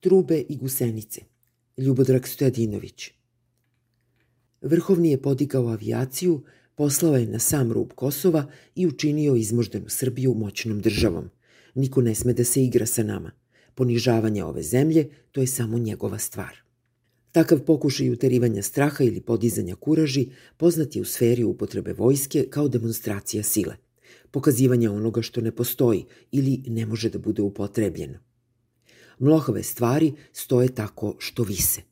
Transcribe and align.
Trube 0.00 0.44
i 0.48 0.56
Gusenice, 0.56 1.20
Ljubodrag 1.76 2.26
Stojadinović. 2.26 3.10
Vrhovni 4.62 5.10
je 5.10 5.22
podigao 5.22 5.68
avijaciju, 5.68 6.42
poslao 6.74 7.16
je 7.16 7.26
na 7.26 7.38
sam 7.38 7.72
rub 7.72 7.92
Kosova 7.94 8.46
i 8.74 8.86
učinio 8.86 9.34
izmoždenu 9.34 9.88
Srbiju 9.88 10.34
moćnom 10.34 10.80
državom. 10.80 11.30
Niko 11.74 12.02
ne 12.02 12.14
sme 12.14 12.32
da 12.32 12.44
se 12.44 12.64
igra 12.64 12.86
sa 12.86 13.02
nama. 13.02 13.30
Ponižavanje 13.74 14.44
ove 14.44 14.62
zemlje, 14.62 15.08
to 15.32 15.40
je 15.40 15.46
samo 15.46 15.78
njegova 15.78 16.18
stvar. 16.18 16.56
Takav 17.32 17.64
pokušaj 17.64 18.10
uterivanja 18.10 18.62
straha 18.62 19.04
ili 19.04 19.20
podizanja 19.20 19.76
kuraži 19.76 20.28
poznat 20.56 20.96
je 20.96 21.02
u 21.02 21.04
sferi 21.04 21.44
upotrebe 21.44 21.92
vojske 21.92 22.46
kao 22.50 22.68
demonstracija 22.68 23.42
sile, 23.42 23.76
pokazivanja 24.30 24.92
onoga 24.92 25.22
što 25.22 25.40
ne 25.40 25.52
postoji 25.52 26.04
ili 26.32 26.62
ne 26.66 26.86
može 26.86 27.10
da 27.10 27.18
bude 27.18 27.42
upotrebljeno. 27.42 28.27
Mlohove 29.18 29.62
stvari 29.62 30.12
stoje 30.32 30.74
tako 30.74 31.14
što 31.18 31.42
vise. 31.42 31.82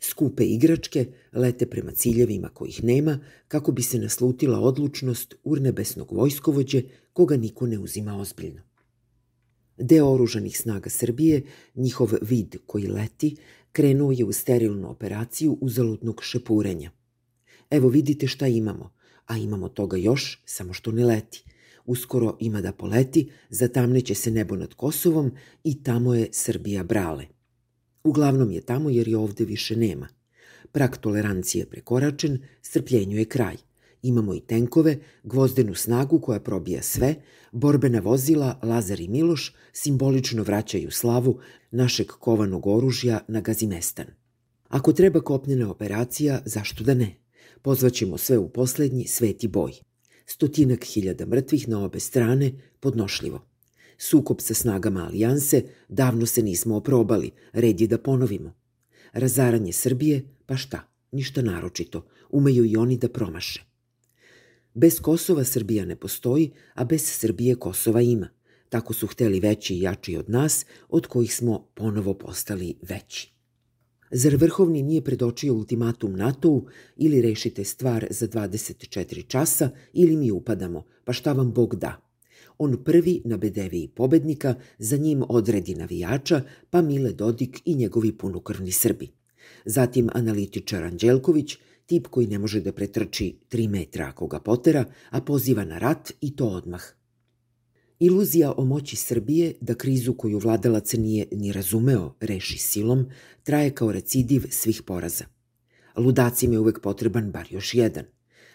Skupe 0.00 0.44
igračke 0.44 1.06
lete 1.32 1.66
prema 1.66 1.92
ciljevima 1.92 2.48
kojih 2.48 2.84
nema 2.84 3.18
kako 3.48 3.72
bi 3.72 3.82
se 3.82 3.98
naslutila 3.98 4.60
odlučnost 4.60 5.34
urnebesnog 5.44 6.12
vojskovođe 6.12 6.82
koga 7.12 7.36
niko 7.36 7.66
ne 7.66 7.78
uzima 7.78 8.20
ozbiljno. 8.20 8.62
Deo 9.78 10.12
oružanih 10.12 10.58
snaga 10.58 10.90
Srbije, 10.90 11.42
njihov 11.74 12.12
vid 12.22 12.56
koji 12.66 12.86
leti, 12.86 13.36
krenuo 13.72 14.12
je 14.12 14.24
u 14.24 14.32
sterilnu 14.32 14.90
operaciju 14.90 15.58
uzaludnog 15.60 16.22
šepurenja. 16.22 16.90
Evo 17.70 17.88
vidite 17.88 18.26
šta 18.26 18.46
imamo, 18.46 18.92
a 19.26 19.36
imamo 19.36 19.68
toga 19.68 19.96
još, 19.96 20.42
samo 20.44 20.72
što 20.72 20.92
ne 20.92 21.04
leti. 21.04 21.44
Uskoro 21.86 22.36
ima 22.40 22.60
da 22.60 22.72
poleti, 22.72 23.30
zatamneće 23.50 24.14
se 24.14 24.30
nebo 24.30 24.56
nad 24.56 24.74
Kosovom 24.74 25.32
i 25.64 25.82
tamo 25.82 26.14
je 26.14 26.28
Srbija 26.32 26.82
brale. 26.82 27.26
Uglavnom 28.04 28.50
je 28.50 28.60
tamo 28.60 28.90
jer 28.90 29.08
je 29.08 29.16
ovde 29.16 29.44
više 29.44 29.76
nema. 29.76 30.08
Prak 30.72 30.96
tolerancije 30.96 31.62
je 31.62 31.66
prekoračen, 31.66 32.38
strpljenju 32.62 33.18
je 33.18 33.24
kraj. 33.24 33.56
Imamo 34.02 34.34
i 34.34 34.40
tenkove, 34.40 34.98
gvozdenu 35.22 35.74
snagu 35.74 36.20
koja 36.20 36.40
probija 36.40 36.82
sve, 36.82 37.14
borbena 37.52 38.00
vozila 38.00 38.60
Lazar 38.62 39.00
i 39.00 39.08
Miloš 39.08 39.54
simbolično 39.72 40.42
vraćaju 40.42 40.90
slavu 40.90 41.38
našeg 41.70 42.06
kovanog 42.06 42.66
oružja 42.66 43.20
na 43.28 43.40
Gazimestan. 43.40 44.06
Ako 44.68 44.92
treba 44.92 45.20
kopnena 45.20 45.70
operacija, 45.70 46.42
zašto 46.44 46.84
da 46.84 46.94
ne? 46.94 47.16
Pozvaćemo 47.62 48.18
sve 48.18 48.38
u 48.38 48.48
poslednji 48.48 49.06
sveti 49.06 49.48
boj. 49.48 49.72
Stotinak 50.26 50.84
hiljada 50.84 51.26
mrtvih 51.26 51.68
na 51.68 51.84
obe 51.84 52.00
strane, 52.00 52.52
podnošljivo. 52.80 53.46
Sukop 53.98 54.40
sa 54.40 54.54
snagama 54.54 55.04
alijanse, 55.06 55.62
davno 55.88 56.26
se 56.26 56.42
nismo 56.42 56.76
oprobali, 56.76 57.30
red 57.52 57.80
je 57.80 57.86
da 57.86 57.98
ponovimo. 57.98 58.54
Razaranje 59.12 59.72
Srbije, 59.72 60.24
pa 60.46 60.56
šta, 60.56 60.88
ništa 61.12 61.42
naročito, 61.42 62.06
umeju 62.30 62.64
i 62.64 62.76
oni 62.76 62.98
da 62.98 63.08
promaše. 63.08 63.64
Bez 64.74 65.00
Kosova 65.00 65.44
Srbija 65.44 65.84
ne 65.84 65.96
postoji, 65.96 66.50
a 66.74 66.84
bez 66.84 67.02
Srbije 67.04 67.54
Kosova 67.54 68.00
ima. 68.00 68.28
Tako 68.68 68.94
su 68.94 69.06
hteli 69.06 69.40
veći 69.40 69.74
i 69.74 69.80
jači 69.80 70.16
od 70.16 70.30
nas, 70.30 70.66
od 70.88 71.06
kojih 71.06 71.34
smo 71.34 71.68
ponovo 71.74 72.14
postali 72.14 72.74
veći. 72.82 73.35
Zar 74.10 74.36
Vrhovni 74.36 74.82
nije 74.82 75.04
predočio 75.04 75.54
ultimatum 75.54 76.16
NATO-u 76.16 76.66
ili 76.96 77.22
rešite 77.22 77.64
stvar 77.64 78.06
za 78.10 78.28
24 78.28 79.26
časa 79.26 79.70
ili 79.92 80.16
mi 80.16 80.30
upadamo, 80.30 80.84
pa 81.04 81.12
šta 81.12 81.32
vam 81.32 81.52
Bog 81.52 81.76
da? 81.76 82.02
On 82.58 82.84
prvi 82.84 83.22
na 83.24 83.36
bedeviji 83.36 83.88
pobednika, 83.88 84.54
za 84.78 84.96
njim 84.96 85.22
odredi 85.28 85.74
navijača, 85.74 86.42
pa 86.70 86.82
Mile 86.82 87.12
Dodik 87.12 87.62
i 87.64 87.74
njegovi 87.74 88.12
punokrvni 88.12 88.72
Srbi. 88.72 89.08
Zatim 89.64 90.08
analitičar 90.12 90.84
Anđelković, 90.84 91.56
tip 91.86 92.06
koji 92.06 92.26
ne 92.26 92.38
može 92.38 92.60
da 92.60 92.72
pretrči 92.72 93.36
3 93.50 93.68
metra 93.68 94.06
ako 94.08 94.26
ga 94.26 94.40
potera, 94.40 94.84
a 95.10 95.20
poziva 95.20 95.64
na 95.64 95.78
rat 95.78 96.12
i 96.20 96.36
to 96.36 96.46
odmah. 96.46 96.82
Iluzija 97.98 98.52
o 98.56 98.64
moći 98.64 98.96
Srbije 98.96 99.54
da 99.60 99.74
krizu 99.74 100.14
koju 100.14 100.38
vladalac 100.38 100.92
nije 100.92 101.26
ni 101.32 101.52
razumeo 101.52 102.14
reši 102.20 102.58
silom 102.58 103.06
traje 103.42 103.70
kao 103.70 103.92
recidiv 103.92 104.42
svih 104.50 104.82
poraza. 104.82 105.24
Ludacima 105.96 106.52
je 106.52 106.58
uvek 106.58 106.80
potreban 106.80 107.30
bar 107.30 107.46
još 107.50 107.74
jedan. 107.74 108.04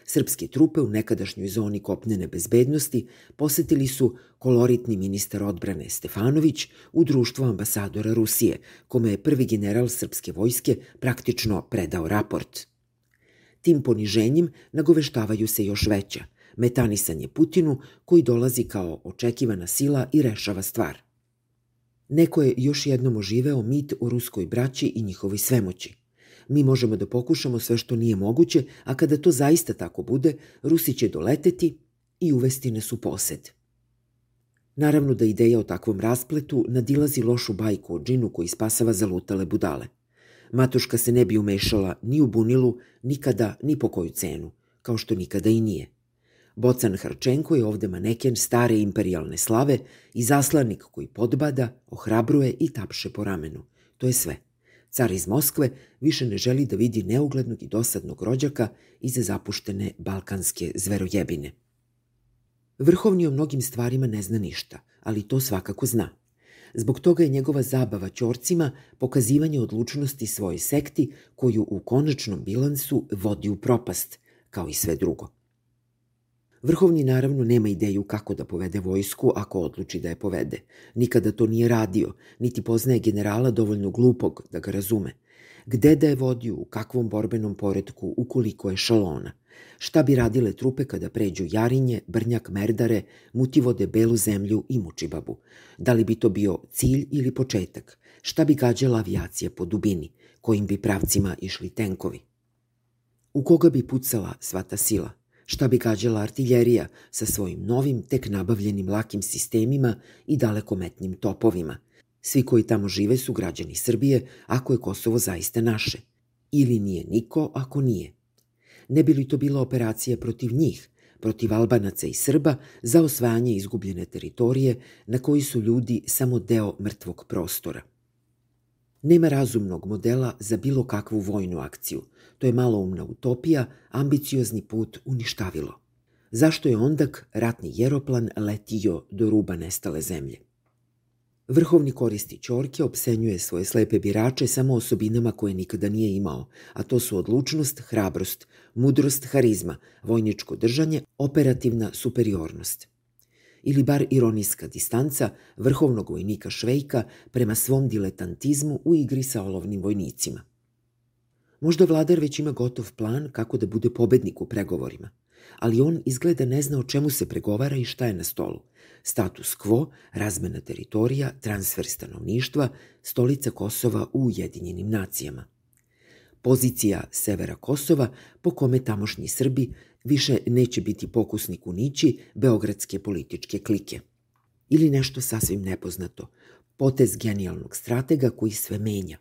Srpske 0.06 0.48
trupe 0.48 0.82
u 0.82 0.90
nekadašnjoj 0.90 1.48
zoni 1.48 1.80
kopnene 1.80 2.28
bezbednosti 2.28 3.08
posetili 3.36 3.88
su 3.88 4.16
koloritni 4.40 4.98
ministar 4.98 5.44
odbrane 5.44 5.90
Stefanović 5.90 6.68
u 6.94 7.04
društvu 7.04 7.46
ambasadora 7.46 8.14
Rusije, 8.14 8.58
kome 8.88 9.12
je 9.12 9.24
prvi 9.24 9.46
general 9.46 9.88
srpske 9.88 10.32
vojske 10.32 10.78
praktično 11.00 11.62
predao 11.62 12.08
raport– 12.08 12.60
Tim 13.62 13.84
poniženjem 13.84 14.52
nagoveštavaju 14.72 15.48
se 15.48 15.66
još 15.66 15.88
veća, 15.88 16.24
metanisanje 16.58 17.28
Putinu 17.28 17.80
koji 18.06 18.24
dolazi 18.24 18.64
kao 18.64 19.02
očekivana 19.04 19.68
sila 19.68 20.10
i 20.12 20.22
rešava 20.22 20.62
stvar. 20.62 20.98
Neko 22.10 22.42
je 22.42 22.54
još 22.58 22.86
jednom 22.86 23.18
oživeo 23.18 23.62
mit 23.62 23.94
o 24.00 24.10
ruskoj 24.10 24.46
braći 24.46 24.88
i 24.96 25.02
njihovoj 25.02 25.38
svemoći. 25.38 25.96
Mi 26.48 26.64
možemo 26.64 26.96
da 26.96 27.06
pokušamo 27.06 27.60
sve 27.60 27.78
što 27.78 27.96
nije 27.96 28.16
moguće, 28.16 28.64
a 28.84 28.96
kada 28.96 29.18
to 29.18 29.32
zaista 29.32 29.74
tako 29.74 30.04
bude, 30.04 30.34
Rusi 30.64 30.94
će 30.94 31.10
doleteti 31.10 31.78
i 32.20 32.34
uvesti 32.34 32.72
nas 32.72 32.92
u 32.92 32.98
posed. 32.98 33.50
Naravno 34.76 35.14
da 35.14 35.26
ideja 35.26 35.60
o 35.60 35.64
takvom 35.64 36.00
raspletu 36.00 36.66
nadilazi 36.68 37.22
lošu 37.22 37.54
bajku 37.54 37.96
o 37.96 38.00
džinu 38.04 38.30
koji 38.30 38.48
spasava 38.48 38.94
zalutale 38.94 39.46
budale– 39.46 39.88
Matuška 40.52 40.98
se 40.98 41.12
ne 41.12 41.26
bi 41.26 41.38
umešala 41.38 41.96
ni 42.02 42.22
u 42.22 42.28
bunilu, 42.28 42.78
nikada, 43.04 43.56
ni 43.64 43.80
po 43.80 43.88
koju 43.88 44.10
cenu, 44.10 44.52
kao 44.82 44.98
što 44.98 45.16
nikada 45.16 45.50
i 45.50 45.62
nije. 45.62 45.90
Bocan 46.56 46.98
Harčenko 46.98 47.56
je 47.56 47.66
ovde 47.66 47.88
maneken 47.88 48.36
stare 48.36 48.80
imperialne 48.80 49.38
slave 49.38 49.80
i 50.14 50.24
zaslanik 50.24 50.84
koji 50.84 51.08
podbada, 51.08 51.82
ohrabruje 51.88 52.56
i 52.60 52.74
tapše 52.74 53.10
po 53.14 53.24
ramenu. 53.24 53.64
To 53.98 54.08
je 54.08 54.14
sve. 54.14 54.36
Car 54.90 55.12
iz 55.12 55.28
Moskve 55.28 55.70
više 56.00 56.26
ne 56.26 56.38
želi 56.38 56.66
da 56.66 56.76
vidi 56.76 57.04
neuglednog 57.04 57.64
i 57.64 57.68
dosadnog 57.68 58.22
rođaka 58.24 58.68
iza 59.00 59.22
zapuštene 59.22 59.92
balkanske 59.98 60.72
zverojebine. 60.76 61.52
Vrhovni 62.80 63.28
o 63.28 63.32
mnogim 63.32 63.62
stvarima 63.62 64.08
ne 64.08 64.22
zna 64.22 64.40
ništa, 64.40 64.80
ali 65.00 65.28
to 65.28 65.40
svakako 65.40 65.86
zna– 65.86 66.10
Zbog 66.74 67.00
toga 67.00 67.24
je 67.24 67.30
njegova 67.30 67.62
zabava 67.62 68.10
ćorcima 68.10 68.72
pokazivanje 68.98 69.60
odlučnosti 69.60 70.28
svoje 70.28 70.58
sekti 70.58 71.12
koju 71.36 71.66
u 71.70 71.80
konačnom 71.80 72.44
bilansu 72.44 73.08
vodi 73.12 73.50
u 73.50 73.56
propast, 73.56 74.20
kao 74.50 74.68
i 74.68 74.74
sve 74.74 74.96
drugo. 74.96 75.41
Vrhovni 76.64 77.04
naravno 77.04 77.44
nema 77.44 77.70
ideju 77.70 78.04
kako 78.04 78.34
da 78.34 78.46
povede 78.46 78.80
vojsku 78.80 79.32
ako 79.36 79.60
odluči 79.60 80.00
da 80.00 80.10
je 80.10 80.16
povede. 80.16 80.58
Nikada 80.96 81.32
to 81.32 81.48
nije 81.48 81.68
radio, 81.68 82.14
niti 82.40 82.62
poznaje 82.62 83.00
generala 83.00 83.52
dovoljno 83.52 83.92
glupog 83.92 84.44
da 84.52 84.60
ga 84.60 84.72
razume. 84.72 85.14
Gde 85.66 85.96
da 85.96 86.08
je 86.08 86.16
vodio, 86.16 86.56
u 86.56 86.66
kakvom 86.66 87.10
borbenom 87.10 87.56
poredku, 87.56 88.14
ukoliko 88.18 88.70
je 88.70 88.78
šalona. 88.78 89.32
Šta 89.78 90.04
bi 90.04 90.16
radile 90.16 90.54
trupe 90.54 90.86
kada 90.86 91.10
pređu 91.10 91.46
Jarinje, 91.52 92.02
Brnjak, 92.08 92.50
Merdare, 92.50 93.02
Mutivode, 93.34 93.88
Belu 93.88 94.16
zemlju 94.16 94.64
i 94.70 94.80
Mučibabu? 94.80 95.38
Da 95.78 95.94
li 95.94 96.04
bi 96.04 96.16
to 96.16 96.30
bio 96.30 96.60
cilj 96.72 97.08
ili 97.12 97.34
početak? 97.34 97.98
Šta 98.22 98.46
bi 98.46 98.56
gađala 98.56 99.00
avijacija 99.00 99.50
po 99.50 99.66
dubini, 99.66 100.12
kojim 100.42 100.66
bi 100.66 100.82
pravcima 100.82 101.36
išli 101.42 101.70
tenkovi? 101.70 102.20
U 103.34 103.44
koga 103.44 103.70
bi 103.70 103.88
pucala 103.88 104.34
sva 104.40 104.64
ta 104.64 104.78
sila? 104.78 105.21
Šta 105.52 105.68
bi 105.68 105.78
gađala 105.78 106.22
artiljerija 106.22 106.88
sa 107.12 107.26
svojim 107.26 107.66
novim, 107.66 108.02
tek 108.02 108.30
nabavljenim 108.30 108.90
lakim 108.90 109.22
sistemima 109.22 109.96
i 110.28 110.38
dalekometnim 110.38 111.14
topovima? 111.14 111.78
Svi 112.22 112.46
koji 112.46 112.64
tamo 112.64 112.88
žive 112.88 113.18
su 113.18 113.34
građani 113.34 113.76
Srbije, 113.76 114.28
ako 114.48 114.74
je 114.74 114.80
Kosovo 114.80 115.20
zaista 115.20 115.62
naše. 115.62 115.98
Ili 116.52 116.80
nije 116.80 117.06
niko 117.08 117.52
ako 117.54 117.82
nije 117.82 118.14
ne 118.92 119.04
bi 119.04 119.14
li 119.14 119.28
to 119.28 119.38
bila 119.38 119.62
operacija 119.62 120.18
protiv 120.18 120.54
njih, 120.54 120.90
protiv 121.20 121.54
Albanaca 121.54 122.08
i 122.08 122.14
Srba 122.14 122.56
za 122.82 123.02
osvajanje 123.02 123.56
izgubljene 123.56 124.06
teritorije 124.06 124.80
na 125.06 125.20
koji 125.20 125.42
su 125.42 125.62
ljudi 125.62 126.02
samo 126.08 126.40
deo 126.40 126.76
mrtvog 126.80 127.26
prostora. 127.28 127.82
Nema 129.02 129.28
razumnog 129.28 129.86
modela 129.86 130.36
za 130.40 130.58
bilo 130.58 130.84
kakvu 130.84 131.20
vojnu 131.20 131.60
akciju. 131.60 132.02
To 132.38 132.48
je 132.48 132.54
maloumna 132.54 133.04
utopija, 133.04 133.66
ambiciozni 133.90 134.62
put 134.62 135.00
uništavilo. 135.06 135.80
Zašto 136.32 136.70
je 136.70 136.78
ondak 136.78 137.28
ratni 137.34 137.72
jeroplan 137.74 138.30
letio 138.38 139.06
do 139.12 139.30
ruba 139.30 139.56
nestale 139.56 140.02
zemlje? 140.02 140.38
Vrhovni 141.48 141.92
koristi 141.92 142.38
Ćorke 142.38 142.84
obsenjuje 142.84 143.40
svoje 143.40 143.66
slepe 143.66 144.00
birače 144.00 144.48
samo 144.48 144.74
osobinama 144.74 145.32
koje 145.32 145.54
nikada 145.54 145.90
nije 145.90 146.16
imao, 146.16 146.48
a 146.74 146.84
to 146.84 147.00
su 147.00 147.18
odlučnost, 147.18 147.80
hrabrost, 147.80 148.48
mudrost, 148.76 149.26
harizma, 149.26 149.78
vojničko 150.04 150.56
držanje, 150.56 151.02
operativna 151.18 151.90
superiornost. 151.94 152.91
Ili 153.64 153.84
bar 153.84 154.06
ironijska 154.10 154.68
distanca 154.68 155.30
vrhovnog 155.58 156.10
vojnika 156.10 156.50
Švejka 156.50 157.04
prema 157.32 157.56
svom 157.56 157.88
diletantizmu 157.88 158.80
u 158.86 158.96
igri 158.96 159.24
sa 159.24 159.44
olovnim 159.44 159.82
vojnicima. 159.82 160.42
Možda 161.60 161.86
vladar 161.86 162.20
već 162.20 162.40
ima 162.40 162.52
gotov 162.52 162.92
plan 162.96 163.30
kako 163.32 163.58
da 163.58 163.68
bude 163.68 163.90
pobednik 163.90 164.42
u 164.42 164.46
pregovorima, 164.46 165.10
ali 165.60 165.82
on 165.82 166.02
izgleda 166.06 166.46
ne 166.46 166.62
zna 166.62 166.80
o 166.80 166.84
čemu 166.84 167.10
se 167.10 167.30
pregovara 167.30 167.76
i 167.76 167.86
šta 167.86 168.06
je 168.06 168.14
na 168.14 168.24
stolu. 168.24 168.62
Status 169.04 169.58
quo, 169.58 169.90
razmena 170.14 170.62
teritorija, 170.62 171.32
transfer 171.42 171.86
stanovništva, 171.86 172.70
stolica 173.02 173.52
Kosova 173.52 174.08
u 174.14 174.26
Ujedinjenim 174.26 174.90
nacijama. 174.90 175.46
Pozicija 176.42 177.04
severa 177.12 177.56
Kosova 177.56 178.12
po 178.42 178.52
kome 178.52 178.80
tamošnji 178.80 179.28
Srbi 179.28 179.70
više 180.04 180.38
neće 180.48 180.82
biti 180.82 181.08
pokusnik 181.08 181.68
u 181.68 181.74
nići 181.74 182.18
beogradske 182.36 183.00
političke 183.00 183.60
klike. 183.60 184.00
Ili 184.70 184.90
nešto 184.90 185.22
sasvim 185.22 185.62
nepoznato, 185.62 186.28
potez 186.78 187.18
genijalnog 187.18 187.76
stratega 187.76 188.30
koji 188.30 188.52
sve 188.52 188.80
menja. 188.80 189.18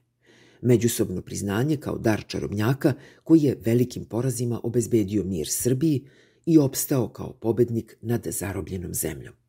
Međusobno 0.63 1.23
priznanje 1.23 1.77
kao 1.77 1.99
dar 1.99 2.25
čarobnjaka 2.27 2.93
koji 3.25 3.43
je 3.43 3.59
velikim 3.65 4.05
porazima 4.05 4.61
obezbedio 4.63 5.25
mir 5.25 5.47
Srbiji 5.51 6.05
i 6.47 6.59
opstao 6.59 7.09
kao 7.09 7.33
pobednik 7.33 7.97
nad 8.01 8.27
zarobljenom 8.31 8.95
zemljom. 8.95 9.40